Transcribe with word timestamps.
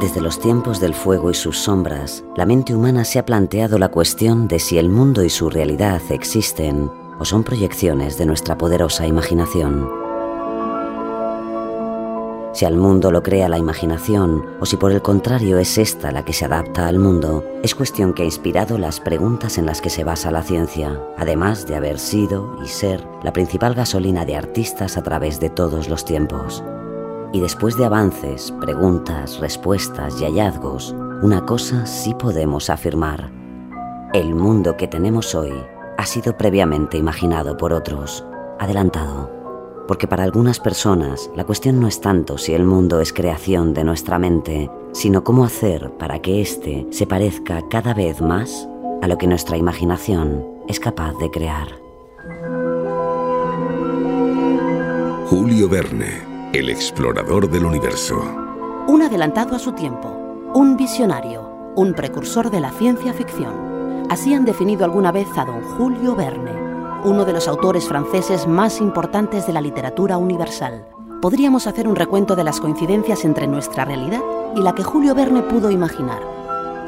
Desde 0.00 0.20
los 0.20 0.38
tiempos 0.38 0.78
del 0.78 0.94
fuego 0.94 1.28
y 1.28 1.34
sus 1.34 1.58
sombras, 1.58 2.22
la 2.36 2.46
mente 2.46 2.72
humana 2.72 3.04
se 3.04 3.18
ha 3.18 3.26
planteado 3.26 3.78
la 3.78 3.88
cuestión 3.88 4.46
de 4.46 4.60
si 4.60 4.78
el 4.78 4.90
mundo 4.90 5.24
y 5.24 5.30
su 5.30 5.50
realidad 5.50 6.00
existen 6.10 6.88
o 7.18 7.24
son 7.24 7.42
proyecciones 7.42 8.16
de 8.16 8.24
nuestra 8.24 8.56
poderosa 8.56 9.08
imaginación. 9.08 9.90
Si 12.52 12.64
al 12.64 12.76
mundo 12.76 13.10
lo 13.10 13.24
crea 13.24 13.48
la 13.48 13.58
imaginación 13.58 14.44
o 14.60 14.66
si 14.66 14.76
por 14.76 14.92
el 14.92 15.02
contrario 15.02 15.58
es 15.58 15.78
esta 15.78 16.12
la 16.12 16.24
que 16.24 16.32
se 16.32 16.44
adapta 16.44 16.86
al 16.86 17.00
mundo, 17.00 17.44
es 17.64 17.74
cuestión 17.74 18.14
que 18.14 18.22
ha 18.22 18.26
inspirado 18.26 18.78
las 18.78 19.00
preguntas 19.00 19.58
en 19.58 19.66
las 19.66 19.80
que 19.80 19.90
se 19.90 20.04
basa 20.04 20.30
la 20.30 20.44
ciencia, 20.44 21.00
además 21.16 21.66
de 21.66 21.74
haber 21.74 21.98
sido 21.98 22.56
y 22.64 22.68
ser 22.68 23.04
la 23.24 23.32
principal 23.32 23.74
gasolina 23.74 24.24
de 24.24 24.36
artistas 24.36 24.96
a 24.96 25.02
través 25.02 25.40
de 25.40 25.50
todos 25.50 25.88
los 25.88 26.04
tiempos. 26.04 26.62
Y 27.32 27.40
después 27.40 27.76
de 27.76 27.84
avances, 27.84 28.52
preguntas, 28.60 29.38
respuestas 29.38 30.20
y 30.20 30.24
hallazgos, 30.24 30.94
una 31.22 31.44
cosa 31.44 31.84
sí 31.84 32.14
podemos 32.14 32.70
afirmar. 32.70 33.30
El 34.14 34.34
mundo 34.34 34.76
que 34.76 34.88
tenemos 34.88 35.34
hoy 35.34 35.52
ha 35.98 36.06
sido 36.06 36.38
previamente 36.38 36.96
imaginado 36.96 37.56
por 37.56 37.72
otros, 37.72 38.24
adelantado. 38.58 39.30
Porque 39.86 40.06
para 40.06 40.24
algunas 40.24 40.60
personas 40.60 41.30
la 41.34 41.44
cuestión 41.44 41.80
no 41.80 41.88
es 41.88 42.00
tanto 42.00 42.38
si 42.38 42.54
el 42.54 42.64
mundo 42.64 43.00
es 43.00 43.12
creación 43.12 43.74
de 43.74 43.84
nuestra 43.84 44.18
mente, 44.18 44.70
sino 44.92 45.24
cómo 45.24 45.44
hacer 45.44 45.90
para 45.98 46.20
que 46.20 46.40
éste 46.40 46.86
se 46.90 47.06
parezca 47.06 47.68
cada 47.68 47.94
vez 47.94 48.20
más 48.20 48.68
a 49.02 49.08
lo 49.08 49.18
que 49.18 49.26
nuestra 49.26 49.56
imaginación 49.56 50.46
es 50.68 50.80
capaz 50.80 51.14
de 51.18 51.30
crear. 51.30 51.68
Julio 55.26 55.68
Verne, 55.68 56.27
el 56.52 56.70
explorador 56.70 57.50
del 57.50 57.66
universo. 57.66 58.22
Un 58.86 59.02
adelantado 59.02 59.54
a 59.54 59.58
su 59.58 59.72
tiempo, 59.72 60.08
un 60.54 60.78
visionario, 60.78 61.42
un 61.76 61.92
precursor 61.92 62.50
de 62.50 62.60
la 62.60 62.70
ciencia 62.70 63.12
ficción. 63.12 64.06
Así 64.08 64.32
han 64.32 64.46
definido 64.46 64.86
alguna 64.86 65.12
vez 65.12 65.28
a 65.36 65.44
don 65.44 65.60
Julio 65.76 66.16
Verne, 66.16 66.52
uno 67.04 67.26
de 67.26 67.34
los 67.34 67.48
autores 67.48 67.86
franceses 67.86 68.46
más 68.46 68.80
importantes 68.80 69.46
de 69.46 69.52
la 69.52 69.60
literatura 69.60 70.16
universal. 70.16 70.86
Podríamos 71.20 71.66
hacer 71.66 71.86
un 71.86 71.96
recuento 71.96 72.34
de 72.34 72.44
las 72.44 72.60
coincidencias 72.60 73.26
entre 73.26 73.46
nuestra 73.46 73.84
realidad 73.84 74.22
y 74.56 74.62
la 74.62 74.74
que 74.74 74.84
Julio 74.84 75.14
Verne 75.14 75.42
pudo 75.42 75.70
imaginar. 75.70 76.22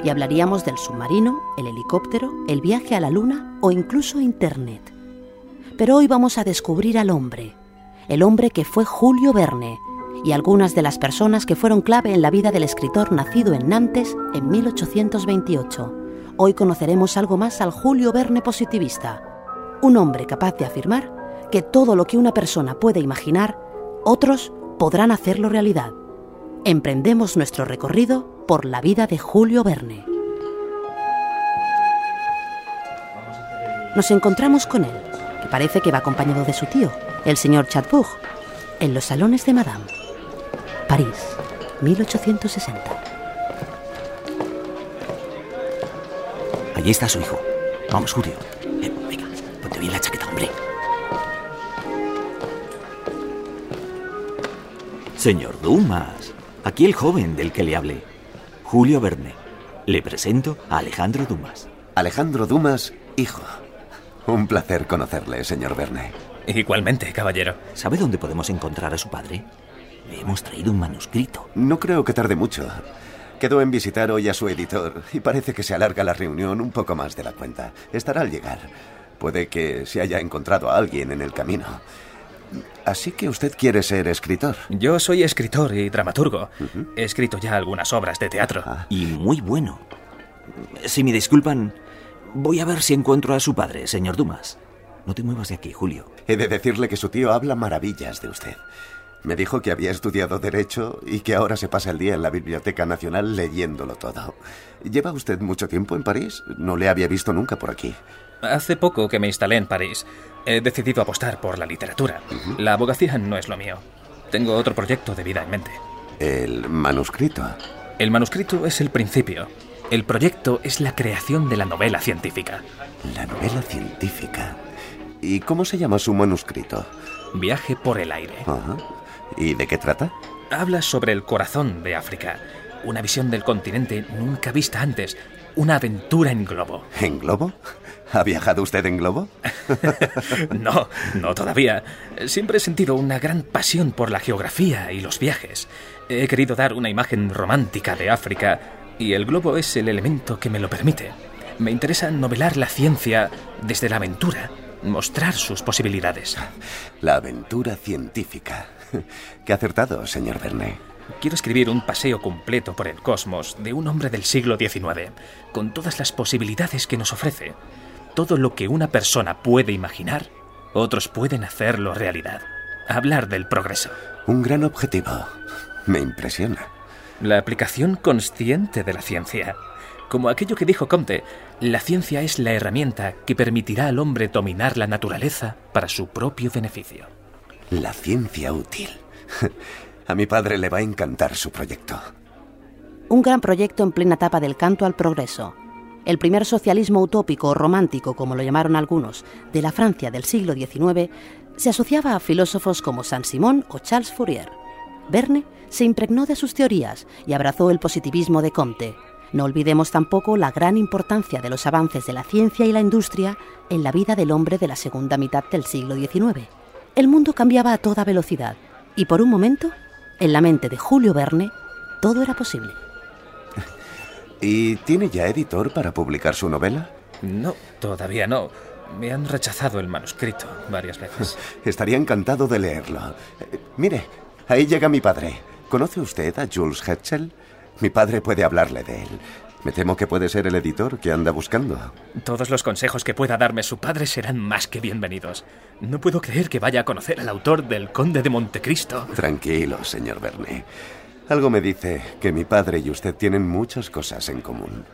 Y 0.02 0.08
hablaríamos 0.08 0.64
del 0.64 0.78
submarino, 0.78 1.38
el 1.58 1.66
helicóptero, 1.66 2.32
el 2.48 2.62
viaje 2.62 2.94
a 2.96 3.00
la 3.00 3.10
luna 3.10 3.58
o 3.60 3.70
incluso 3.70 4.20
Internet. 4.20 4.90
Pero 5.76 5.96
hoy 5.96 6.06
vamos 6.06 6.38
a 6.38 6.44
descubrir 6.44 6.96
al 6.98 7.10
hombre, 7.10 7.59
el 8.10 8.24
hombre 8.24 8.50
que 8.50 8.64
fue 8.64 8.84
Julio 8.84 9.32
Verne 9.32 9.80
y 10.24 10.32
algunas 10.32 10.74
de 10.74 10.82
las 10.82 10.98
personas 10.98 11.46
que 11.46 11.54
fueron 11.54 11.80
clave 11.80 12.12
en 12.12 12.22
la 12.22 12.30
vida 12.30 12.50
del 12.50 12.64
escritor 12.64 13.12
nacido 13.12 13.54
en 13.54 13.68
Nantes 13.68 14.16
en 14.34 14.48
1828. 14.48 15.94
Hoy 16.36 16.54
conoceremos 16.54 17.16
algo 17.16 17.36
más 17.36 17.60
al 17.60 17.70
Julio 17.70 18.12
Verne 18.12 18.42
positivista, 18.42 19.22
un 19.80 19.96
hombre 19.96 20.26
capaz 20.26 20.56
de 20.56 20.64
afirmar 20.64 21.48
que 21.52 21.62
todo 21.62 21.94
lo 21.94 22.04
que 22.04 22.18
una 22.18 22.34
persona 22.34 22.74
puede 22.80 22.98
imaginar, 22.98 23.56
otros 24.04 24.52
podrán 24.76 25.12
hacerlo 25.12 25.48
realidad. 25.48 25.92
Emprendemos 26.64 27.36
nuestro 27.36 27.64
recorrido 27.64 28.44
por 28.48 28.64
la 28.64 28.80
vida 28.80 29.06
de 29.06 29.18
Julio 29.18 29.62
Verne. 29.62 30.04
Nos 33.94 34.10
encontramos 34.10 34.66
con 34.66 34.84
él, 34.84 35.02
que 35.42 35.48
parece 35.48 35.80
que 35.80 35.92
va 35.92 35.98
acompañado 35.98 36.44
de 36.44 36.52
su 36.52 36.66
tío, 36.66 36.90
el 37.24 37.36
señor 37.36 37.68
Chatbourg, 37.68 38.08
en 38.80 38.94
los 38.94 39.04
salones 39.04 39.44
de 39.44 39.52
Madame. 39.52 39.84
París, 40.88 41.36
1860. 41.82 42.82
Allí 46.76 46.90
está 46.90 47.08
su 47.08 47.20
hijo. 47.20 47.38
Vamos, 47.92 48.12
Julio. 48.12 48.32
Eh, 48.82 48.90
venga, 49.08 49.26
ponte 49.60 49.78
bien 49.78 49.92
la 49.92 50.00
chaqueta, 50.00 50.26
hombre. 50.26 50.48
Señor 55.16 55.60
Dumas, 55.60 56.32
aquí 56.64 56.86
el 56.86 56.94
joven 56.94 57.36
del 57.36 57.52
que 57.52 57.64
le 57.64 57.76
hablé. 57.76 58.02
Julio 58.64 59.00
Verne. 59.00 59.34
Le 59.86 60.02
presento 60.02 60.56
a 60.70 60.78
Alejandro 60.78 61.26
Dumas. 61.26 61.68
Alejandro 61.94 62.46
Dumas, 62.46 62.94
hijo. 63.16 63.42
Un 64.26 64.46
placer 64.46 64.86
conocerle, 64.86 65.44
señor 65.44 65.76
Verne. 65.76 66.29
Igualmente, 66.54 67.12
caballero. 67.12 67.54
¿Sabe 67.74 67.96
dónde 67.96 68.18
podemos 68.18 68.50
encontrar 68.50 68.92
a 68.92 68.98
su 68.98 69.08
padre? 69.08 69.44
Le 70.10 70.20
hemos 70.20 70.42
traído 70.42 70.72
un 70.72 70.78
manuscrito. 70.78 71.48
No 71.54 71.78
creo 71.78 72.04
que 72.04 72.12
tarde 72.12 72.34
mucho. 72.34 72.66
Quedó 73.38 73.60
en 73.60 73.70
visitar 73.70 74.10
hoy 74.10 74.28
a 74.28 74.34
su 74.34 74.48
editor 74.48 75.02
y 75.12 75.20
parece 75.20 75.54
que 75.54 75.62
se 75.62 75.74
alarga 75.74 76.02
la 76.02 76.12
reunión 76.12 76.60
un 76.60 76.72
poco 76.72 76.96
más 76.96 77.14
de 77.14 77.22
la 77.22 77.32
cuenta. 77.32 77.72
Estará 77.92 78.22
al 78.22 78.30
llegar. 78.30 78.58
Puede 79.18 79.46
que 79.46 79.86
se 79.86 80.00
haya 80.00 80.18
encontrado 80.18 80.70
a 80.70 80.76
alguien 80.76 81.12
en 81.12 81.22
el 81.22 81.32
camino. 81.32 81.66
Así 82.84 83.12
que 83.12 83.28
usted 83.28 83.54
quiere 83.56 83.82
ser 83.82 84.08
escritor. 84.08 84.56
Yo 84.70 84.98
soy 84.98 85.22
escritor 85.22 85.74
y 85.74 85.88
dramaturgo. 85.88 86.50
He 86.96 87.04
escrito 87.04 87.38
ya 87.38 87.56
algunas 87.56 87.92
obras 87.92 88.18
de 88.18 88.28
teatro. 88.28 88.64
Y 88.88 89.06
muy 89.06 89.40
bueno. 89.40 89.78
Si 90.84 91.04
me 91.04 91.12
disculpan, 91.12 91.72
voy 92.34 92.58
a 92.58 92.64
ver 92.64 92.82
si 92.82 92.94
encuentro 92.94 93.34
a 93.34 93.40
su 93.40 93.54
padre, 93.54 93.86
señor 93.86 94.16
Dumas. 94.16 94.58
No 95.06 95.14
te 95.14 95.22
muevas 95.22 95.48
de 95.48 95.56
aquí, 95.56 95.72
Julio. 95.72 96.10
He 96.26 96.36
de 96.36 96.48
decirle 96.48 96.88
que 96.88 96.96
su 96.96 97.08
tío 97.08 97.32
habla 97.32 97.54
maravillas 97.54 98.20
de 98.20 98.28
usted. 98.28 98.56
Me 99.22 99.36
dijo 99.36 99.60
que 99.60 99.70
había 99.70 99.90
estudiado 99.90 100.38
Derecho 100.38 101.00
y 101.04 101.20
que 101.20 101.34
ahora 101.34 101.56
se 101.56 101.68
pasa 101.68 101.90
el 101.90 101.98
día 101.98 102.14
en 102.14 102.22
la 102.22 102.30
Biblioteca 102.30 102.86
Nacional 102.86 103.36
leyéndolo 103.36 103.96
todo. 103.96 104.34
¿Lleva 104.82 105.12
usted 105.12 105.40
mucho 105.40 105.68
tiempo 105.68 105.94
en 105.94 106.02
París? 106.02 106.42
No 106.56 106.76
le 106.76 106.88
había 106.88 107.06
visto 107.06 107.32
nunca 107.32 107.56
por 107.56 107.70
aquí. 107.70 107.94
Hace 108.40 108.76
poco 108.76 109.08
que 109.08 109.18
me 109.18 109.26
instalé 109.26 109.56
en 109.56 109.66
París. 109.66 110.06
He 110.46 110.62
decidido 110.62 111.02
apostar 111.02 111.38
por 111.38 111.58
la 111.58 111.66
literatura. 111.66 112.22
La 112.56 112.72
abogacía 112.72 113.18
no 113.18 113.36
es 113.36 113.48
lo 113.48 113.58
mío. 113.58 113.78
Tengo 114.30 114.54
otro 114.54 114.74
proyecto 114.74 115.14
de 115.14 115.22
vida 115.22 115.42
en 115.42 115.50
mente. 115.50 115.70
¿El 116.18 116.66
manuscrito? 116.70 117.42
El 117.98 118.10
manuscrito 118.10 118.64
es 118.64 118.80
el 118.80 118.88
principio. 118.88 119.48
El 119.90 120.04
proyecto 120.04 120.60
es 120.62 120.80
la 120.80 120.94
creación 120.94 121.50
de 121.50 121.58
la 121.58 121.66
novela 121.66 122.00
científica. 122.00 122.62
La 123.14 123.26
novela 123.26 123.60
científica. 123.60 124.56
¿Y 125.22 125.40
cómo 125.40 125.64
se 125.64 125.78
llama 125.78 125.98
su 125.98 126.14
manuscrito? 126.14 126.86
Viaje 127.34 127.76
por 127.76 128.00
el 128.00 128.12
aire. 128.12 128.34
Ajá. 128.42 128.76
¿Y 129.36 129.54
de 129.54 129.66
qué 129.66 129.78
trata? 129.78 130.12
Habla 130.50 130.82
sobre 130.82 131.12
el 131.12 131.24
corazón 131.24 131.82
de 131.82 131.94
África. 131.94 132.38
Una 132.84 133.02
visión 133.02 133.30
del 133.30 133.44
continente 133.44 134.04
nunca 134.18 134.52
vista 134.52 134.80
antes. 134.80 135.16
Una 135.56 135.76
aventura 135.76 136.30
en 136.30 136.44
globo. 136.44 136.84
¿En 137.00 137.18
globo? 137.18 137.52
¿Ha 138.12 138.24
viajado 138.24 138.62
usted 138.62 138.84
en 138.86 138.96
globo? 138.96 139.28
no, 140.58 140.88
no 141.14 141.34
todavía. 141.34 141.84
Siempre 142.26 142.56
he 142.56 142.60
sentido 142.60 142.94
una 142.94 143.18
gran 143.18 143.42
pasión 143.42 143.92
por 143.92 144.10
la 144.10 144.20
geografía 144.20 144.90
y 144.92 145.00
los 145.00 145.18
viajes. 145.18 145.68
He 146.08 146.26
querido 146.26 146.56
dar 146.56 146.72
una 146.72 146.90
imagen 146.90 147.30
romántica 147.30 147.94
de 147.94 148.10
África 148.10 148.60
y 148.98 149.12
el 149.12 149.26
globo 149.26 149.56
es 149.56 149.76
el 149.76 149.88
elemento 149.88 150.40
que 150.40 150.50
me 150.50 150.58
lo 150.58 150.68
permite. 150.68 151.10
Me 151.58 151.70
interesa 151.70 152.10
novelar 152.10 152.56
la 152.56 152.66
ciencia 152.66 153.30
desde 153.62 153.88
la 153.88 153.96
aventura, 153.96 154.50
mostrar 154.82 155.34
sus 155.34 155.62
posibilidades. 155.62 156.36
La 157.00 157.16
aventura 157.16 157.76
científica. 157.76 158.66
Qué 159.44 159.52
acertado, 159.52 160.06
señor 160.06 160.40
Verne. 160.40 160.78
Quiero 161.20 161.34
escribir 161.34 161.68
un 161.68 161.84
paseo 161.84 162.20
completo 162.20 162.74
por 162.76 162.86
el 162.86 163.02
cosmos 163.02 163.56
de 163.58 163.72
un 163.72 163.88
hombre 163.88 164.10
del 164.10 164.24
siglo 164.24 164.56
XIX, 164.56 165.10
con 165.52 165.74
todas 165.74 165.98
las 165.98 166.12
posibilidades 166.12 166.86
que 166.86 166.96
nos 166.96 167.12
ofrece. 167.12 167.54
Todo 168.14 168.36
lo 168.36 168.54
que 168.54 168.68
una 168.68 168.88
persona 168.88 169.42
puede 169.42 169.72
imaginar, 169.72 170.26
otros 170.72 171.08
pueden 171.08 171.44
hacerlo 171.44 171.94
realidad. 171.94 172.42
Hablar 172.88 173.28
del 173.28 173.46
progreso. 173.48 173.90
Un 174.26 174.42
gran 174.42 174.64
objetivo. 174.64 175.26
Me 175.86 175.98
impresiona. 175.98 176.68
la 177.20 177.36
aplicación 177.38 177.96
consciente 177.96 178.82
de 178.82 178.92
la 178.94 179.02
ciencia. 179.02 179.54
Como 180.08 180.28
aquello 180.28 180.56
que 180.56 180.64
dijo 180.64 180.88
Comte, 180.88 181.22
la 181.60 181.80
ciencia 181.80 182.22
es 182.22 182.38
la 182.38 182.52
herramienta 182.52 183.12
que 183.26 183.36
permitirá 183.36 183.86
al 183.86 183.98
hombre 183.98 184.28
dominar 184.28 184.78
la 184.78 184.86
naturaleza 184.86 185.56
para 185.72 185.88
su 185.88 186.06
propio 186.06 186.50
beneficio. 186.50 187.06
La 187.70 187.92
ciencia 187.92 188.52
útil. 188.52 188.88
A 190.06 190.14
mi 190.14 190.26
padre 190.26 190.58
le 190.58 190.68
va 190.70 190.78
a 190.78 190.82
encantar 190.82 191.36
su 191.36 191.50
proyecto. 191.50 192.00
Un 193.10 193.22
gran 193.22 193.40
proyecto 193.40 193.82
en 193.82 193.92
plena 193.92 194.14
etapa 194.14 194.40
del 194.40 194.56
canto 194.56 194.84
al 194.84 194.96
progreso. 194.96 195.54
El 196.04 196.18
primer 196.18 196.44
socialismo 196.44 197.00
utópico 197.00 197.48
o 197.48 197.54
romántico, 197.54 198.14
como 198.14 198.34
lo 198.34 198.42
llamaron 198.42 198.74
algunos, 198.74 199.24
de 199.52 199.62
la 199.62 199.70
Francia 199.70 200.10
del 200.10 200.24
siglo 200.24 200.54
XIX, 200.54 201.10
se 201.56 201.70
asociaba 201.70 202.16
a 202.16 202.20
filósofos 202.20 202.82
como 202.82 203.04
Saint-Simon 203.04 203.66
o 203.68 203.78
Charles 203.78 204.10
Fourier. 204.10 204.50
Verne 205.10 205.44
se 205.68 205.84
impregnó 205.84 206.26
de 206.26 206.36
sus 206.36 206.54
teorías 206.54 207.06
y 207.26 207.34
abrazó 207.34 207.70
el 207.70 207.78
positivismo 207.78 208.42
de 208.42 208.50
Comte. 208.50 208.94
No 209.32 209.44
olvidemos 209.44 209.90
tampoco 209.90 210.36
la 210.36 210.50
gran 210.50 210.76
importancia 210.76 211.40
de 211.40 211.50
los 211.50 211.66
avances 211.66 212.06
de 212.06 212.12
la 212.12 212.24
ciencia 212.24 212.66
y 212.66 212.72
la 212.72 212.80
industria 212.80 213.38
en 213.68 213.84
la 213.84 213.92
vida 213.92 214.16
del 214.16 214.32
hombre 214.32 214.58
de 214.58 214.66
la 214.66 214.76
segunda 214.76 215.16
mitad 215.16 215.44
del 215.50 215.64
siglo 215.64 215.94
XIX. 215.94 216.48
El 216.96 217.06
mundo 217.06 217.32
cambiaba 217.32 217.72
a 217.72 217.78
toda 217.78 218.04
velocidad 218.04 218.56
y 218.96 219.04
por 219.04 219.22
un 219.22 219.30
momento, 219.30 219.70
en 220.18 220.32
la 220.32 220.40
mente 220.40 220.68
de 220.68 220.76
Julio 220.76 221.14
Verne, 221.14 221.50
todo 222.02 222.22
era 222.22 222.34
posible. 222.34 222.72
¿Y 224.40 224.76
tiene 224.76 225.08
ya 225.08 225.28
editor 225.28 225.72
para 225.72 225.94
publicar 225.94 226.34
su 226.34 226.48
novela? 226.48 226.90
No, 227.22 227.54
todavía 227.78 228.26
no. 228.26 228.50
Me 228.98 229.12
han 229.12 229.28
rechazado 229.28 229.78
el 229.78 229.86
manuscrito 229.86 230.46
varias 230.70 230.98
veces. 230.98 231.38
Estaría 231.64 231.96
encantado 231.96 232.48
de 232.48 232.58
leerlo. 232.58 233.14
Eh, 233.38 233.60
mire, 233.76 234.04
ahí 234.48 234.66
llega 234.66 234.88
mi 234.88 235.00
padre. 235.00 235.38
¿Conoce 235.68 236.00
usted 236.00 236.36
a 236.40 236.48
Jules 236.52 236.86
Hetzel? 236.86 237.32
Mi 237.80 237.90
padre 237.90 238.20
puede 238.20 238.44
hablarle 238.44 238.84
de 238.84 239.02
él. 239.02 239.08
Me 239.64 239.72
temo 239.72 239.96
que 239.96 240.06
puede 240.06 240.28
ser 240.28 240.46
el 240.46 240.54
editor 240.54 240.98
que 240.98 241.12
anda 241.12 241.30
buscando. 241.32 241.92
Todos 242.24 242.48
los 242.48 242.62
consejos 242.62 243.04
que 243.04 243.12
pueda 243.12 243.36
darme 243.36 243.62
su 243.62 243.76
padre 243.76 244.06
serán 244.06 244.38
más 244.38 244.66
que 244.66 244.80
bienvenidos. 244.80 245.44
No 245.80 246.00
puedo 246.00 246.20
creer 246.20 246.48
que 246.48 246.58
vaya 246.58 246.80
a 246.80 246.84
conocer 246.84 247.20
al 247.20 247.28
autor 247.28 247.68
del 247.68 247.92
Conde 247.92 248.22
de 248.22 248.30
Montecristo. 248.30 249.06
Tranquilo, 249.14 249.84
señor 249.84 250.20
Verne. 250.20 250.64
Algo 251.28 251.50
me 251.50 251.60
dice 251.60 252.02
que 252.20 252.32
mi 252.32 252.44
padre 252.44 252.78
y 252.78 252.90
usted 252.90 253.14
tienen 253.14 253.46
muchas 253.46 253.90
cosas 253.90 254.28
en 254.30 254.40
común. 254.40 254.84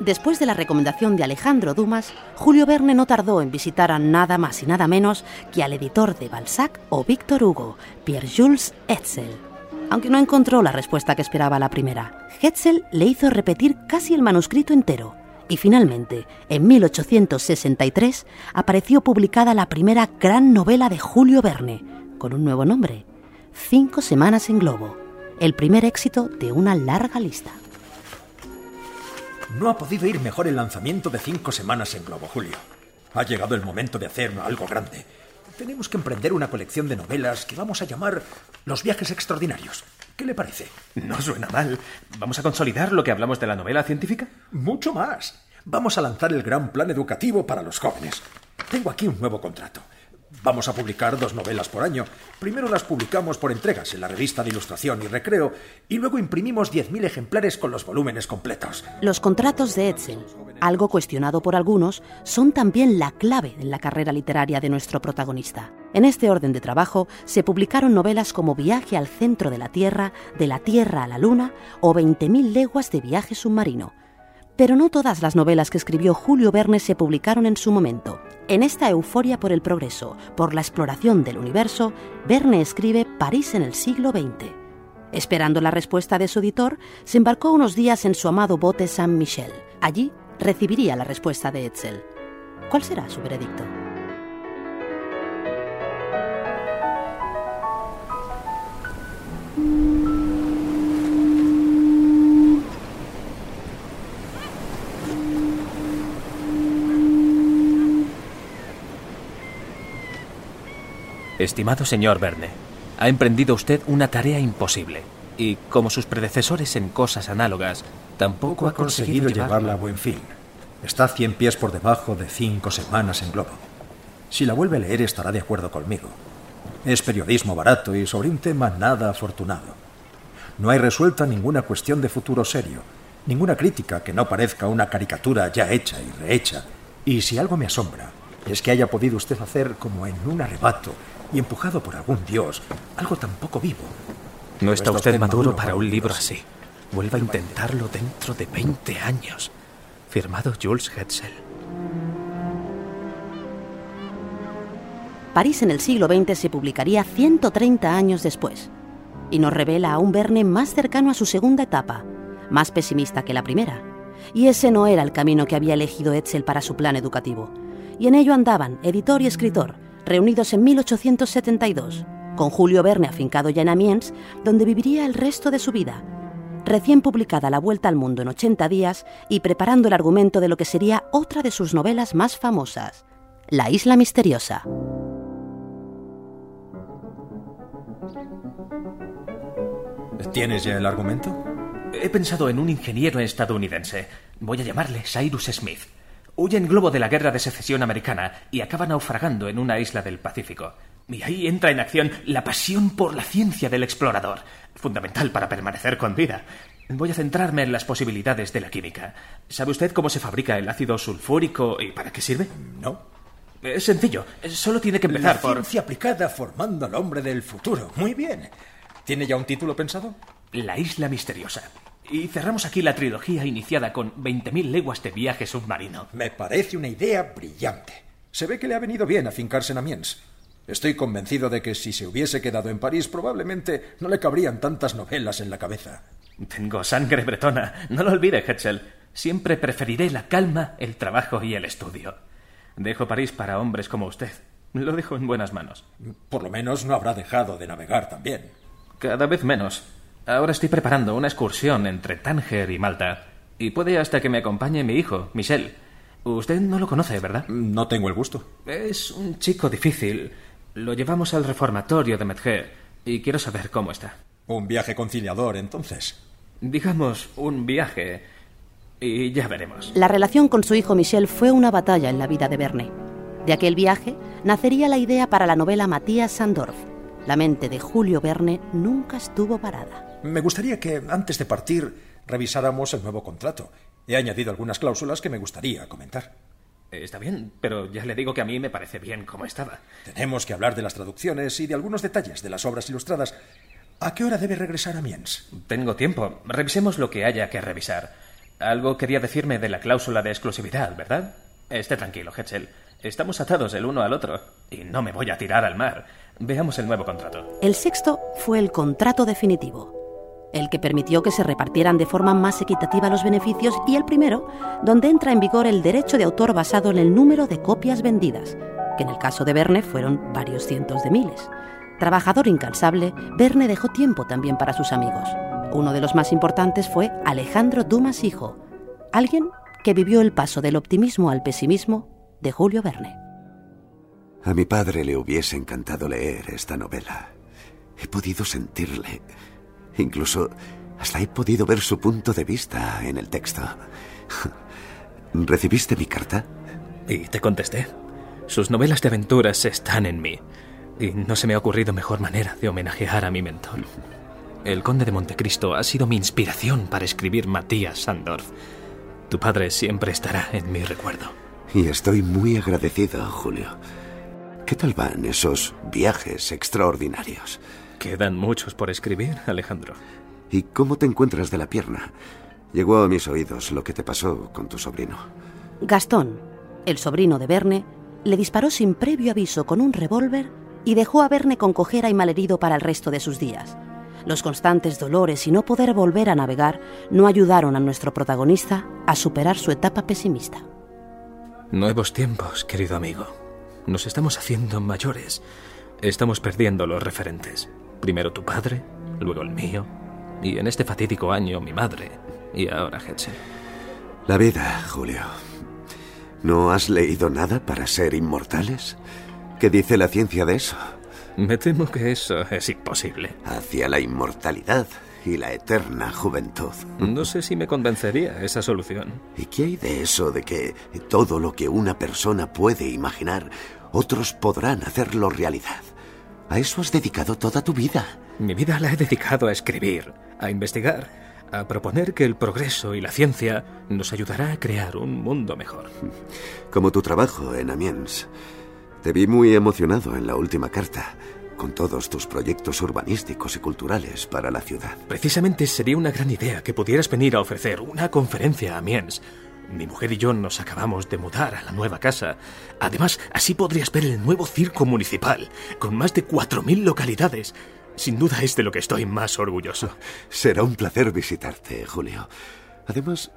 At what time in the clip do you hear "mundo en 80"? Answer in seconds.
177.94-178.68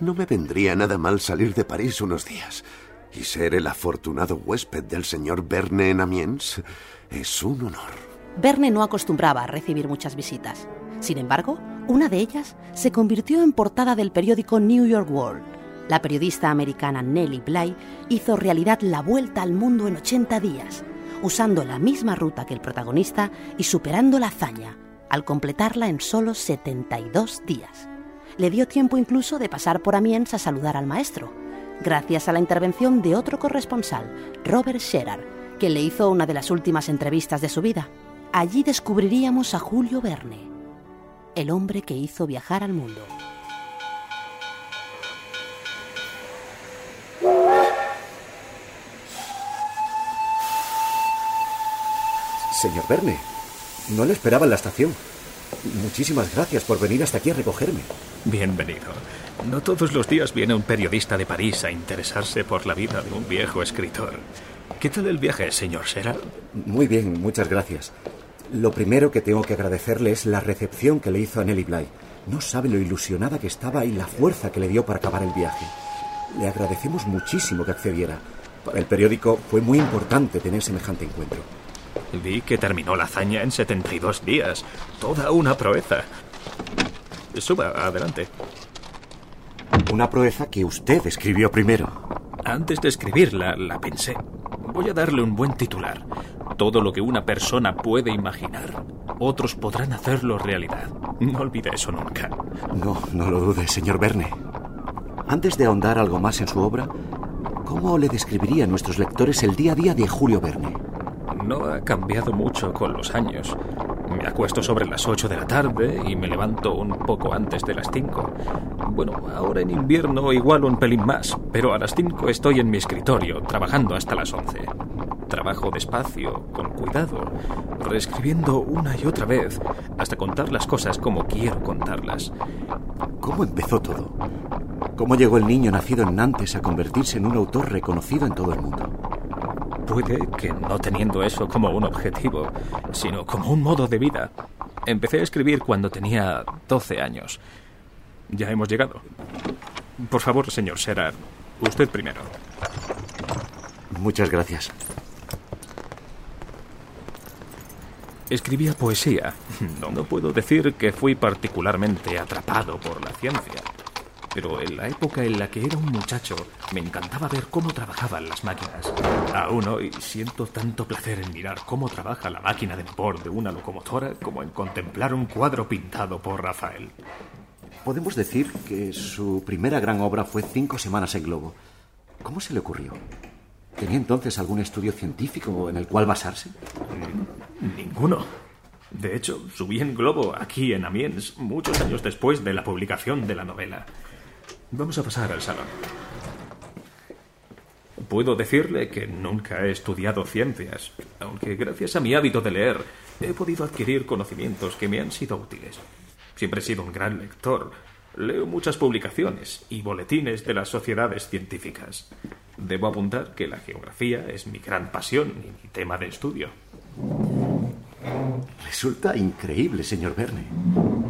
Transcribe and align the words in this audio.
no 0.00 0.14
me 0.14 0.26
vendría 0.26 0.74
nada 0.74 0.98
mal 0.98 1.20
salir 1.20 1.54
de 1.54 1.64
París 1.64 2.00
unos 2.00 2.24
días. 2.24 2.64
Y 3.12 3.24
ser 3.24 3.54
el 3.54 3.66
afortunado 3.66 4.36
huésped 4.36 4.84
del 4.84 5.04
señor 5.04 5.48
Verne 5.48 5.90
en 5.90 6.00
Amiens 6.00 6.62
es 7.10 7.42
un 7.42 7.60
honor. 7.66 8.08
Verne 8.36 8.70
no 8.70 8.82
acostumbraba 8.82 9.44
a 9.44 9.46
recibir 9.46 9.88
muchas 9.88 10.14
visitas. 10.14 10.68
Sin 11.00 11.18
embargo, 11.18 11.58
una 11.86 12.08
de 12.08 12.18
ellas 12.18 12.56
se 12.74 12.92
convirtió 12.92 13.42
en 13.42 13.52
portada 13.52 13.96
del 13.96 14.12
periódico 14.12 14.60
New 14.60 14.86
York 14.86 15.10
World 15.10 15.57
la 15.88 16.02
periodista 16.02 16.50
americana 16.50 17.02
Nellie 17.02 17.40
Bly 17.40 17.74
hizo 18.08 18.36
realidad 18.36 18.80
la 18.82 19.00
vuelta 19.00 19.42
al 19.42 19.52
mundo 19.52 19.88
en 19.88 19.96
80 19.96 20.40
días, 20.40 20.84
usando 21.22 21.64
la 21.64 21.78
misma 21.78 22.14
ruta 22.14 22.44
que 22.44 22.54
el 22.54 22.60
protagonista 22.60 23.30
y 23.56 23.64
superando 23.64 24.18
la 24.18 24.28
hazaña, 24.28 24.76
al 25.08 25.24
completarla 25.24 25.88
en 25.88 26.00
solo 26.00 26.34
72 26.34 27.42
días. 27.46 27.88
Le 28.36 28.50
dio 28.50 28.68
tiempo 28.68 28.98
incluso 28.98 29.38
de 29.38 29.48
pasar 29.48 29.80
por 29.82 29.96
Amiens 29.96 30.34
a 30.34 30.38
saludar 30.38 30.76
al 30.76 30.86
maestro, 30.86 31.32
gracias 31.80 32.28
a 32.28 32.32
la 32.32 32.38
intervención 32.38 33.02
de 33.02 33.16
otro 33.16 33.38
corresponsal, 33.38 34.32
Robert 34.44 34.80
Sherard, 34.80 35.24
que 35.58 35.70
le 35.70 35.80
hizo 35.80 36.10
una 36.10 36.26
de 36.26 36.34
las 36.34 36.50
últimas 36.50 36.88
entrevistas 36.88 37.40
de 37.40 37.48
su 37.48 37.62
vida. 37.62 37.88
Allí 38.32 38.62
descubriríamos 38.62 39.54
a 39.54 39.58
Julio 39.58 40.00
Verne, 40.00 40.48
el 41.34 41.50
hombre 41.50 41.82
que 41.82 41.94
hizo 41.94 42.26
viajar 42.26 42.62
al 42.62 42.74
mundo. 42.74 43.00
Señor 52.60 52.88
Verne, 52.88 53.16
no 53.90 54.04
le 54.04 54.14
esperaba 54.14 54.44
en 54.44 54.50
la 54.50 54.56
estación. 54.56 54.92
Muchísimas 55.80 56.34
gracias 56.34 56.64
por 56.64 56.80
venir 56.80 57.04
hasta 57.04 57.18
aquí 57.18 57.30
a 57.30 57.34
recogerme. 57.34 57.82
Bienvenido. 58.24 58.88
No 59.48 59.60
todos 59.60 59.92
los 59.92 60.08
días 60.08 60.34
viene 60.34 60.54
un 60.54 60.62
periodista 60.62 61.16
de 61.16 61.24
París 61.24 61.62
a 61.62 61.70
interesarse 61.70 62.42
por 62.42 62.66
la 62.66 62.74
vida 62.74 63.00
de 63.00 63.12
un 63.12 63.28
viejo 63.28 63.62
escritor. 63.62 64.14
¿Qué 64.80 64.90
tal 64.90 65.06
el 65.06 65.18
viaje, 65.18 65.52
señor 65.52 65.86
Sera? 65.86 66.16
Muy 66.66 66.88
bien, 66.88 67.20
muchas 67.20 67.48
gracias. 67.48 67.92
Lo 68.52 68.72
primero 68.72 69.12
que 69.12 69.20
tengo 69.20 69.42
que 69.42 69.54
agradecerle 69.54 70.10
es 70.10 70.26
la 70.26 70.40
recepción 70.40 70.98
que 70.98 71.12
le 71.12 71.20
hizo 71.20 71.40
a 71.40 71.44
Nelly 71.44 71.62
Bly. 71.62 71.86
No 72.26 72.40
sabe 72.40 72.68
lo 72.68 72.78
ilusionada 72.78 73.38
que 73.38 73.46
estaba 73.46 73.84
y 73.84 73.92
la 73.92 74.08
fuerza 74.08 74.50
que 74.50 74.58
le 74.58 74.66
dio 74.66 74.84
para 74.84 74.98
acabar 74.98 75.22
el 75.22 75.32
viaje. 75.32 75.64
Le 76.40 76.48
agradecemos 76.48 77.06
muchísimo 77.06 77.64
que 77.64 77.70
accediera. 77.70 78.18
Para 78.64 78.80
el 78.80 78.86
periódico 78.86 79.38
fue 79.48 79.60
muy 79.60 79.78
importante 79.78 80.40
tener 80.40 80.60
semejante 80.60 81.04
encuentro. 81.04 81.67
Vi 82.12 82.40
que 82.40 82.58
terminó 82.58 82.96
la 82.96 83.04
hazaña 83.04 83.42
en 83.42 83.50
72 83.50 84.24
días. 84.24 84.64
Toda 85.00 85.30
una 85.30 85.56
proeza. 85.56 86.04
Suba, 87.38 87.68
adelante. 87.68 88.28
Una 89.92 90.10
proeza 90.10 90.46
que 90.46 90.64
usted 90.64 91.06
escribió 91.06 91.50
primero. 91.50 91.88
Antes 92.44 92.80
de 92.80 92.88
escribirla, 92.88 93.56
la 93.56 93.80
pensé. 93.80 94.16
Voy 94.72 94.88
a 94.88 94.94
darle 94.94 95.22
un 95.22 95.36
buen 95.36 95.52
titular. 95.54 96.04
Todo 96.56 96.80
lo 96.80 96.92
que 96.92 97.00
una 97.00 97.24
persona 97.24 97.76
puede 97.76 98.10
imaginar, 98.10 98.84
otros 99.18 99.54
podrán 99.54 99.92
hacerlo 99.92 100.38
realidad. 100.38 100.88
No 101.20 101.40
olvide 101.40 101.70
eso 101.72 101.92
nunca. 101.92 102.28
No, 102.74 103.00
no 103.12 103.30
lo 103.30 103.40
dude, 103.40 103.68
señor 103.68 103.98
Verne. 103.98 104.30
Antes 105.28 105.58
de 105.58 105.66
ahondar 105.66 105.98
algo 105.98 106.18
más 106.18 106.40
en 106.40 106.48
su 106.48 106.58
obra, 106.60 106.88
¿cómo 107.64 107.98
le 107.98 108.08
describiría 108.08 108.64
a 108.64 108.66
nuestros 108.66 108.98
lectores 108.98 109.42
el 109.42 109.54
día 109.54 109.72
a 109.72 109.74
día 109.74 109.94
de 109.94 110.08
Julio 110.08 110.40
Verne? 110.40 110.87
No 111.48 111.64
ha 111.64 111.80
cambiado 111.80 112.30
mucho 112.30 112.74
con 112.74 112.92
los 112.92 113.14
años. 113.14 113.56
Me 114.10 114.26
acuesto 114.28 114.62
sobre 114.62 114.84
las 114.84 115.08
8 115.08 115.30
de 115.30 115.36
la 115.38 115.46
tarde 115.46 115.98
y 116.06 116.14
me 116.14 116.26
levanto 116.26 116.74
un 116.74 116.90
poco 116.90 117.32
antes 117.32 117.62
de 117.62 117.72
las 117.72 117.88
5. 117.90 118.32
Bueno, 118.90 119.14
ahora 119.34 119.62
en 119.62 119.70
invierno 119.70 120.30
igual 120.30 120.64
un 120.64 120.76
pelín 120.76 121.06
más, 121.06 121.34
pero 121.50 121.72
a 121.72 121.78
las 121.78 121.94
5 121.94 122.28
estoy 122.28 122.60
en 122.60 122.68
mi 122.68 122.76
escritorio, 122.76 123.40
trabajando 123.40 123.94
hasta 123.94 124.14
las 124.14 124.30
11. 124.30 124.60
Trabajo 125.28 125.70
despacio, 125.70 126.48
con 126.52 126.68
cuidado, 126.68 127.32
reescribiendo 127.80 128.60
una 128.60 128.94
y 128.94 129.06
otra 129.06 129.24
vez, 129.24 129.58
hasta 129.96 130.16
contar 130.16 130.52
las 130.52 130.66
cosas 130.66 130.98
como 130.98 131.24
quiero 131.24 131.62
contarlas. 131.62 132.30
¿Cómo 133.22 133.42
empezó 133.42 133.80
todo? 133.80 134.10
¿Cómo 134.98 135.14
llegó 135.14 135.38
el 135.38 135.46
niño 135.46 135.70
nacido 135.70 136.02
en 136.02 136.14
Nantes 136.14 136.56
a 136.56 136.60
convertirse 136.60 137.16
en 137.16 137.24
un 137.24 137.38
autor 137.38 137.72
reconocido 137.72 138.26
en 138.26 138.34
todo 138.34 138.52
el 138.52 138.60
mundo? 138.60 138.97
Puede 139.88 140.18
que 140.36 140.52
no 140.52 140.78
teniendo 140.78 141.22
eso 141.22 141.48
como 141.48 141.70
un 141.70 141.84
objetivo, 141.84 142.52
sino 142.92 143.24
como 143.24 143.52
un 143.52 143.62
modo 143.62 143.86
de 143.86 143.98
vida. 143.98 144.30
Empecé 144.84 145.20
a 145.20 145.22
escribir 145.22 145.60
cuando 145.60 145.88
tenía 145.88 146.44
12 146.68 147.00
años. 147.00 147.40
Ya 148.28 148.50
hemos 148.50 148.68
llegado. 148.68 149.00
Por 150.10 150.20
favor, 150.20 150.50
señor 150.50 150.78
Serard, 150.78 151.14
usted 151.60 151.88
primero. 151.88 152.20
Muchas 153.98 154.30
gracias. 154.30 154.70
Escribía 158.28 158.74
poesía. 158.74 159.32
No, 159.80 159.90
no 159.90 160.04
puedo 160.04 160.32
decir 160.32 160.74
que 160.74 160.92
fui 160.92 161.14
particularmente 161.14 162.18
atrapado 162.18 162.78
por 162.78 163.02
la 163.02 163.10
ciencia. 163.12 163.62
Pero 164.40 164.62
en 164.62 164.76
la 164.76 164.86
época 164.86 165.24
en 165.24 165.36
la 165.36 165.50
que 165.50 165.64
era 165.64 165.76
un 165.76 165.86
muchacho, 165.86 166.36
me 166.72 166.78
encantaba 166.78 167.26
ver 167.26 167.48
cómo 167.50 167.72
trabajaban 167.72 168.28
las 168.28 168.44
máquinas. 168.44 168.94
Aún 169.34 169.66
hoy 169.66 169.90
siento 169.98 170.46
tanto 170.46 170.86
placer 170.86 171.18
en 171.18 171.32
mirar 171.32 171.58
cómo 171.66 171.88
trabaja 171.88 172.30
la 172.30 172.38
máquina 172.38 172.76
de 172.76 172.84
vapor 172.84 173.20
de 173.20 173.30
una 173.30 173.50
locomotora 173.50 174.14
como 174.14 174.44
en 174.44 174.50
contemplar 174.50 175.12
un 175.12 175.26
cuadro 175.26 175.68
pintado 175.68 176.22
por 176.22 176.40
Rafael. 176.40 176.88
Podemos 177.84 178.14
decir 178.14 178.52
que 178.68 178.92
su 178.92 179.42
primera 179.44 179.80
gran 179.80 180.00
obra 180.00 180.24
fue 180.24 180.42
Cinco 180.42 180.78
Semanas 180.78 181.16
en 181.16 181.24
Globo. 181.24 181.56
¿Cómo 182.22 182.38
se 182.38 182.54
le 182.54 182.60
ocurrió? 182.60 182.92
¿Tenía 183.74 183.96
entonces 183.96 184.38
algún 184.38 184.60
estudio 184.60 184.92
científico 184.92 185.68
en 185.68 185.78
el 185.78 185.88
cual 185.88 186.06
basarse? 186.06 186.50
Ninguno. 187.76 188.24
De 188.92 189.16
hecho, 189.16 189.48
subí 189.52 189.80
en 189.80 189.96
globo 189.96 190.32
aquí 190.38 190.72
en 190.74 190.84
Amiens 190.84 191.36
muchos 191.38 191.80
años 191.80 192.04
después 192.04 192.44
de 192.44 192.54
la 192.54 192.62
publicación 192.62 193.26
de 193.26 193.34
la 193.34 193.44
novela. 193.44 193.84
Vamos 194.70 194.98
a 194.98 195.02
pasar 195.02 195.32
al 195.32 195.40
salón. 195.40 195.66
Puedo 198.08 198.36
decirle 198.36 198.88
que 198.88 199.06
nunca 199.06 199.64
he 199.64 199.70
estudiado 199.70 200.24
ciencias, 200.24 200.92
aunque 201.20 201.56
gracias 201.56 201.96
a 201.96 202.00
mi 202.00 202.14
hábito 202.14 202.40
de 202.40 202.50
leer 202.50 202.78
he 203.20 203.32
podido 203.32 203.64
adquirir 203.64 204.06
conocimientos 204.06 204.76
que 204.76 204.88
me 204.88 205.00
han 205.00 205.10
sido 205.10 205.36
útiles. 205.36 205.78
Siempre 206.36 206.60
he 206.60 206.62
sido 206.62 206.82
un 206.82 206.92
gran 206.92 207.18
lector. 207.18 207.72
Leo 208.16 208.46
muchas 208.46 208.76
publicaciones 208.76 209.64
y 209.68 209.82
boletines 209.82 210.44
de 210.44 210.54
las 210.54 210.68
sociedades 210.68 211.28
científicas. 211.28 212.08
Debo 212.56 212.88
apuntar 212.88 213.34
que 213.34 213.46
la 213.46 213.58
geografía 213.58 214.26
es 214.28 214.46
mi 214.46 214.58
gran 214.58 214.90
pasión 214.90 215.34
y 215.42 215.62
mi 215.62 215.68
tema 215.70 215.98
de 215.98 216.08
estudio. 216.08 216.48
Resulta 218.64 219.16
increíble, 219.16 219.82
señor 219.82 220.14
Verne. 220.14 220.44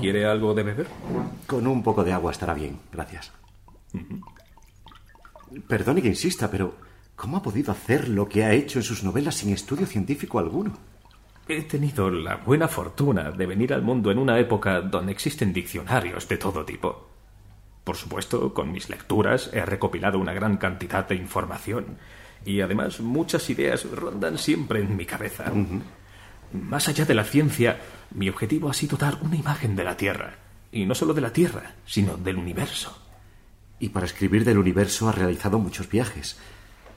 ¿Quiere 0.01 0.27
algo 0.27 0.55
de 0.55 0.63
beber? 0.63 0.87
Con 1.47 1.67
un 1.67 1.83
poco 1.83 2.05
de 2.05 2.13
agua 2.13 2.33
estará 2.33 2.55
bien, 2.55 2.79
gracias. 2.93 3.33
Perdone 5.67 6.03
que 6.03 6.09
insista, 6.09 6.51
pero 6.51 6.77
¿cómo 7.17 7.37
ha 7.37 7.43
podido 7.43 7.73
hacer 7.73 8.09
lo 8.09 8.29
que 8.29 8.45
ha 8.45 8.53
hecho 8.53 8.79
en 8.79 8.83
sus 8.83 9.03
novelas 9.03 9.37
sin 9.37 9.53
estudio 9.53 9.87
científico 9.87 10.39
alguno? 10.39 10.79
He 11.49 11.63
tenido 11.63 12.11
la 12.11 12.37
buena 12.37 12.69
fortuna 12.69 13.31
de 13.31 13.47
venir 13.47 13.73
al 13.73 13.83
mundo 13.83 14.11
en 14.11 14.19
una 14.19 14.39
época 14.39 14.83
donde 14.83 15.13
existen 15.13 15.53
diccionarios 15.53 16.29
de 16.29 16.37
todo 16.37 16.65
tipo. 16.65 17.09
Por 17.85 17.97
supuesto, 17.97 18.53
con 18.53 18.71
mis 18.71 18.91
lecturas 18.91 19.49
he 19.55 19.65
recopilado 19.65 20.19
una 20.19 20.35
gran 20.35 20.59
cantidad 20.59 21.09
de 21.09 21.15
información 21.15 21.97
y 22.45 22.61
además 22.61 23.01
muchas 23.01 23.49
ideas 23.49 23.91
rondan 23.91 24.37
siempre 24.37 24.81
en 24.81 24.95
mi 24.95 25.07
cabeza. 25.07 25.51
Más 26.53 26.89
allá 26.89 27.07
de 27.07 27.15
la 27.15 27.25
ciencia, 27.25 27.81
mi 28.11 28.29
objetivo 28.29 28.69
ha 28.69 28.75
sido 28.75 28.99
dar 28.99 29.19
una 29.23 29.37
imagen 29.37 29.75
de 29.75 29.85
la 29.85 29.97
Tierra, 29.97 30.35
y 30.71 30.85
no 30.87 30.95
solo 30.95 31.15
de 31.15 31.21
la 31.23 31.33
Tierra, 31.33 31.75
sino 31.87 32.17
del 32.17 32.37
universo. 32.37 33.08
Y 33.81 33.91
para 33.91 34.07
escribir 34.07 34.45
del 34.45 34.59
universo 34.59 35.09
ha 35.09 35.13
realizado 35.13 35.59
muchos 35.59 35.89
viajes. 35.89 36.39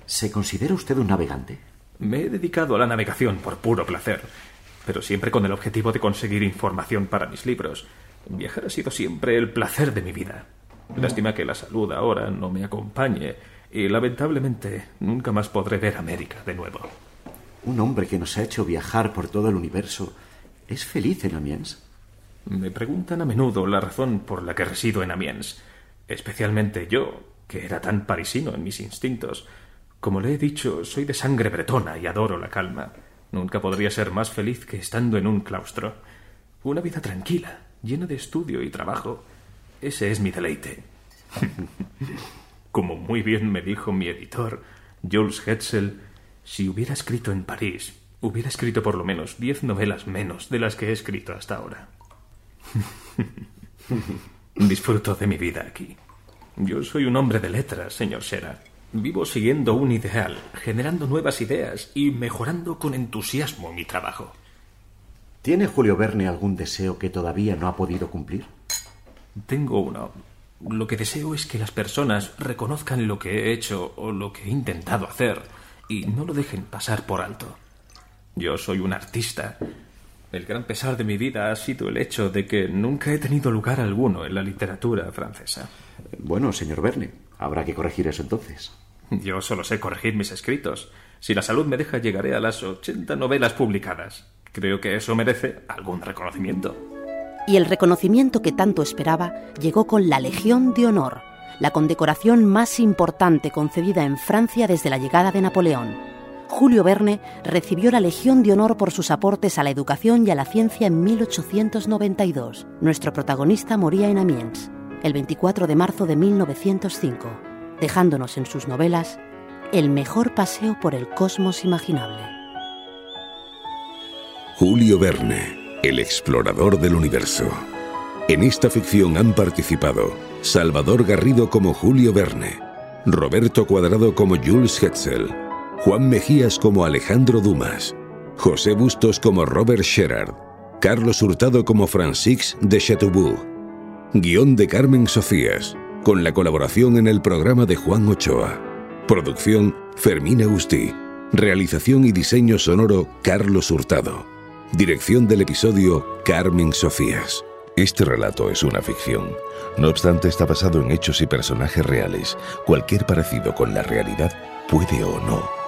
¿Se 0.05 0.31
considera 0.31 0.73
usted 0.73 0.97
un 0.97 1.07
navegante? 1.07 1.59
Me 1.99 2.21
he 2.21 2.29
dedicado 2.29 2.75
a 2.75 2.79
la 2.79 2.87
navegación 2.87 3.37
por 3.37 3.57
puro 3.57 3.85
placer, 3.85 4.21
pero 4.85 5.01
siempre 5.01 5.31
con 5.31 5.45
el 5.45 5.51
objetivo 5.51 5.91
de 5.91 5.99
conseguir 5.99 6.41
información 6.43 7.05
para 7.05 7.27
mis 7.27 7.45
libros. 7.45 7.85
Viajar 8.27 8.65
ha 8.65 8.69
sido 8.69 8.91
siempre 8.91 9.37
el 9.37 9.51
placer 9.51 9.93
de 9.93 10.01
mi 10.01 10.11
vida. 10.11 10.45
Lástima 10.95 11.33
que 11.33 11.45
la 11.45 11.55
salud 11.55 11.91
ahora 11.91 12.29
no 12.29 12.49
me 12.49 12.65
acompañe 12.65 13.35
y 13.71 13.87
lamentablemente 13.87 14.89
nunca 14.99 15.31
más 15.31 15.49
podré 15.49 15.77
ver 15.77 15.97
América 15.97 16.37
de 16.45 16.55
nuevo. 16.55 16.81
Un 17.63 17.79
hombre 17.79 18.07
que 18.07 18.19
nos 18.19 18.37
ha 18.37 18.43
hecho 18.43 18.65
viajar 18.65 19.13
por 19.13 19.27
todo 19.27 19.49
el 19.49 19.55
universo 19.55 20.13
es 20.67 20.83
feliz 20.83 21.23
en 21.25 21.35
Amiens. 21.35 21.83
Me 22.45 22.71
preguntan 22.71 23.21
a 23.21 23.25
menudo 23.25 23.67
la 23.67 23.79
razón 23.79 24.21
por 24.21 24.41
la 24.41 24.55
que 24.55 24.65
resido 24.65 25.03
en 25.03 25.11
Amiens, 25.11 25.61
especialmente 26.13 26.88
yo, 26.88 27.21
que 27.47 27.65
era 27.65 27.82
tan 27.82 28.06
parisino 28.06 28.54
en 28.54 28.63
mis 28.63 28.80
instintos. 28.80 29.47
Como 30.00 30.21
le 30.21 30.34
he 30.34 30.38
dicho, 30.38 30.84
soy 30.86 31.06
de 31.06 31.13
sangre 31.13 31.50
bretona 31.50 31.97
y 31.97 32.08
adoro 32.08 32.38
la 32.38 32.50
calma. 32.50 32.93
Nunca 33.32 33.62
podría 33.62 33.91
ser 33.91 34.12
más 34.12 34.32
feliz 34.32 34.65
que 34.65 34.78
estando 34.78 35.17
en 35.17 35.28
un 35.28 35.41
claustro. 35.41 35.95
Una 36.63 36.82
vida 36.82 37.02
tranquila, 37.02 37.60
llena 37.84 38.06
de 38.06 38.15
estudio 38.15 38.62
y 38.62 38.69
trabajo. 38.69 39.24
Ese 39.82 40.12
es 40.12 40.19
mi 40.19 40.32
deleite. 40.32 40.84
Como 42.71 42.95
muy 42.95 43.21
bien 43.21 43.52
me 43.52 43.62
dijo 43.62 43.91
mi 43.91 44.08
editor, 44.08 44.63
Jules 45.10 45.45
Hetzel, 45.47 46.00
si 46.43 46.69
hubiera 46.69 46.93
escrito 46.93 47.32
en 47.32 47.43
París, 47.43 47.93
hubiera 48.21 48.50
escrito 48.50 48.82
por 48.84 48.95
lo 48.95 49.04
menos 49.04 49.39
diez 49.39 49.63
novelas 49.63 50.08
menos 50.08 50.50
de 50.50 50.60
las 50.60 50.76
que 50.76 50.89
he 50.89 50.91
escrito 50.91 51.34
hasta 51.34 51.56
ahora. 51.56 51.89
Disfruto 54.56 55.15
de 55.15 55.28
mi 55.28 55.38
vida 55.38 55.65
aquí. 55.67 55.97
Yo 56.57 56.83
soy 56.83 57.05
un 57.05 57.15
hombre 57.15 57.39
de 57.39 57.49
letras, 57.49 57.93
señor 57.93 58.23
Sera. 58.23 58.61
Vivo 58.93 59.25
siguiendo 59.25 59.73
un 59.73 59.91
ideal, 59.91 60.37
generando 60.53 61.07
nuevas 61.07 61.39
ideas 61.41 61.91
y 61.95 62.11
mejorando 62.11 62.77
con 62.77 62.93
entusiasmo 62.93 63.71
mi 63.71 63.85
trabajo. 63.85 64.33
¿Tiene 65.41 65.67
Julio 65.67 65.95
Verne 65.95 66.27
algún 66.27 66.55
deseo 66.55 66.99
que 66.99 67.09
todavía 67.09 67.55
no 67.55 67.67
ha 67.67 67.75
podido 67.75 68.11
cumplir? 68.11 68.45
Tengo 69.45 69.79
uno. 69.79 70.11
Lo 70.69 70.85
que 70.85 70.97
deseo 70.97 71.33
es 71.33 71.45
que 71.45 71.57
las 71.57 71.71
personas 71.71 72.33
reconozcan 72.37 73.07
lo 73.07 73.17
que 73.17 73.31
he 73.31 73.53
hecho 73.53 73.93
o 73.95 74.11
lo 74.11 74.33
que 74.33 74.43
he 74.43 74.49
intentado 74.49 75.07
hacer 75.07 75.41
y 75.87 76.05
no 76.05 76.25
lo 76.25 76.33
dejen 76.33 76.63
pasar 76.63 77.05
por 77.05 77.21
alto. 77.21 77.57
Yo 78.35 78.57
soy 78.57 78.79
un 78.79 78.93
artista. 78.93 79.57
El 80.31 80.45
gran 80.45 80.63
pesar 80.63 80.95
de 80.95 81.03
mi 81.03 81.17
vida 81.17 81.51
ha 81.51 81.55
sido 81.55 81.89
el 81.89 81.97
hecho 81.97 82.29
de 82.29 82.45
que 82.45 82.67
nunca 82.69 83.11
he 83.11 83.17
tenido 83.17 83.51
lugar 83.51 83.81
alguno 83.81 84.25
en 84.25 84.33
la 84.33 84.41
literatura 84.41 85.11
francesa. 85.11 85.69
Bueno, 86.19 86.53
señor 86.53 86.81
Verne, 86.81 87.11
habrá 87.37 87.65
que 87.65 87.73
corregir 87.73 88.07
eso 88.07 88.23
entonces. 88.23 88.71
Yo 89.09 89.41
solo 89.41 89.63
sé 89.65 89.79
corregir 89.79 90.15
mis 90.15 90.31
escritos. 90.31 90.89
Si 91.19 91.33
la 91.33 91.41
salud 91.41 91.65
me 91.65 91.75
deja, 91.75 91.97
llegaré 91.97 92.33
a 92.33 92.39
las 92.39 92.63
80 92.63 93.15
novelas 93.17 93.53
publicadas. 93.53 94.25
Creo 94.53 94.79
que 94.79 94.95
eso 94.95 95.15
merece 95.15 95.59
algún 95.67 96.01
reconocimiento. 96.01 96.75
y 97.47 97.57
el 97.57 97.65
reconocimiento 97.65 98.41
que 98.41 98.51
tanto 98.51 98.83
esperaba 98.83 99.33
llegó 99.59 99.87
con 99.87 100.09
la 100.09 100.19
Legión 100.19 100.73
de 100.73 100.85
Honor, 100.85 101.21
la 101.59 101.71
condecoración 101.71 102.45
más 102.45 102.79
importante 102.79 103.49
concedida 103.49 104.03
en 104.03 104.17
Francia 104.17 104.67
desde 104.67 104.91
la 104.91 104.99
llegada 104.99 105.31
de 105.31 105.41
Napoleón. 105.41 106.11
Julio 106.51 106.83
Verne 106.83 107.21
recibió 107.43 107.89
la 107.89 107.99
Legión 107.99 108.43
de 108.43 108.53
Honor 108.53 108.77
por 108.77 108.91
sus 108.91 109.09
aportes 109.09 109.57
a 109.57 109.63
la 109.63 109.71
educación 109.71 110.27
y 110.27 110.31
a 110.31 110.35
la 110.35 110.45
ciencia 110.45 110.85
en 110.85 111.01
1892. 111.01 112.67
Nuestro 112.81 113.13
protagonista 113.13 113.77
moría 113.77 114.09
en 114.09 114.19
Amiens, 114.19 114.69
el 115.01 115.13
24 115.13 115.65
de 115.65 115.75
marzo 115.75 116.05
de 116.05 116.15
1905, 116.15 117.27
dejándonos 117.79 118.37
en 118.37 118.45
sus 118.45 118.67
novelas 118.67 119.17
el 119.71 119.89
mejor 119.89 120.35
paseo 120.35 120.77
por 120.79 120.93
el 120.93 121.09
cosmos 121.09 121.63
imaginable. 121.63 122.21
Julio 124.57 124.99
Verne 124.99 125.61
el 125.83 125.97
explorador 125.97 126.79
del 126.79 126.93
universo. 126.93 127.49
En 128.27 128.43
esta 128.43 128.69
ficción 128.69 129.17
han 129.17 129.33
participado 129.33 130.15
Salvador 130.41 131.03
Garrido 131.05 131.49
como 131.49 131.73
Julio 131.73 132.13
Verne, 132.13 132.59
Roberto 133.07 133.65
Cuadrado 133.65 134.13
como 134.13 134.35
Jules 134.35 134.81
Hetzel, 134.83 135.33
Juan 135.83 136.09
Mejías 136.09 136.59
como 136.59 136.85
Alejandro 136.85 137.41
Dumas, 137.41 137.95
José 138.37 138.73
Bustos 138.73 139.19
como 139.19 139.45
Robert 139.45 139.81
Sherard, 139.81 140.35
Carlos 140.79 141.23
Hurtado 141.23 141.65
como 141.65 141.87
Francis 141.87 142.55
de 142.61 142.77
Chateaubourg, 142.77 143.43
guion 144.13 144.55
de 144.55 144.67
Carmen 144.67 145.07
Sofías, 145.07 145.75
con 146.03 146.23
la 146.23 146.35
colaboración 146.35 146.97
en 146.97 147.07
el 147.07 147.19
programa 147.19 147.65
de 147.65 147.77
Juan 147.77 148.07
Ochoa, 148.07 148.61
producción 149.07 149.75
Fermín 149.95 150.43
Agustí, 150.43 150.93
realización 151.33 152.05
y 152.05 152.11
diseño 152.11 152.59
sonoro 152.59 153.07
Carlos 153.23 153.71
Hurtado. 153.71 154.23
Dirección 154.73 155.27
del 155.27 155.41
episodio 155.41 156.05
Carmen 156.23 156.73
Sofías. 156.73 157.43
Este 157.75 158.05
relato 158.05 158.51
es 158.51 158.61
una 158.61 158.83
ficción. 158.83 159.31
No 159.79 159.89
obstante, 159.89 160.27
está 160.27 160.45
basado 160.45 160.79
en 160.79 160.91
hechos 160.91 161.21
y 161.21 161.25
personajes 161.25 161.83
reales. 161.83 162.37
Cualquier 162.67 163.07
parecido 163.07 163.55
con 163.55 163.73
la 163.73 163.81
realidad 163.81 164.31
puede 164.69 165.03
o 165.03 165.19
no 165.21 165.61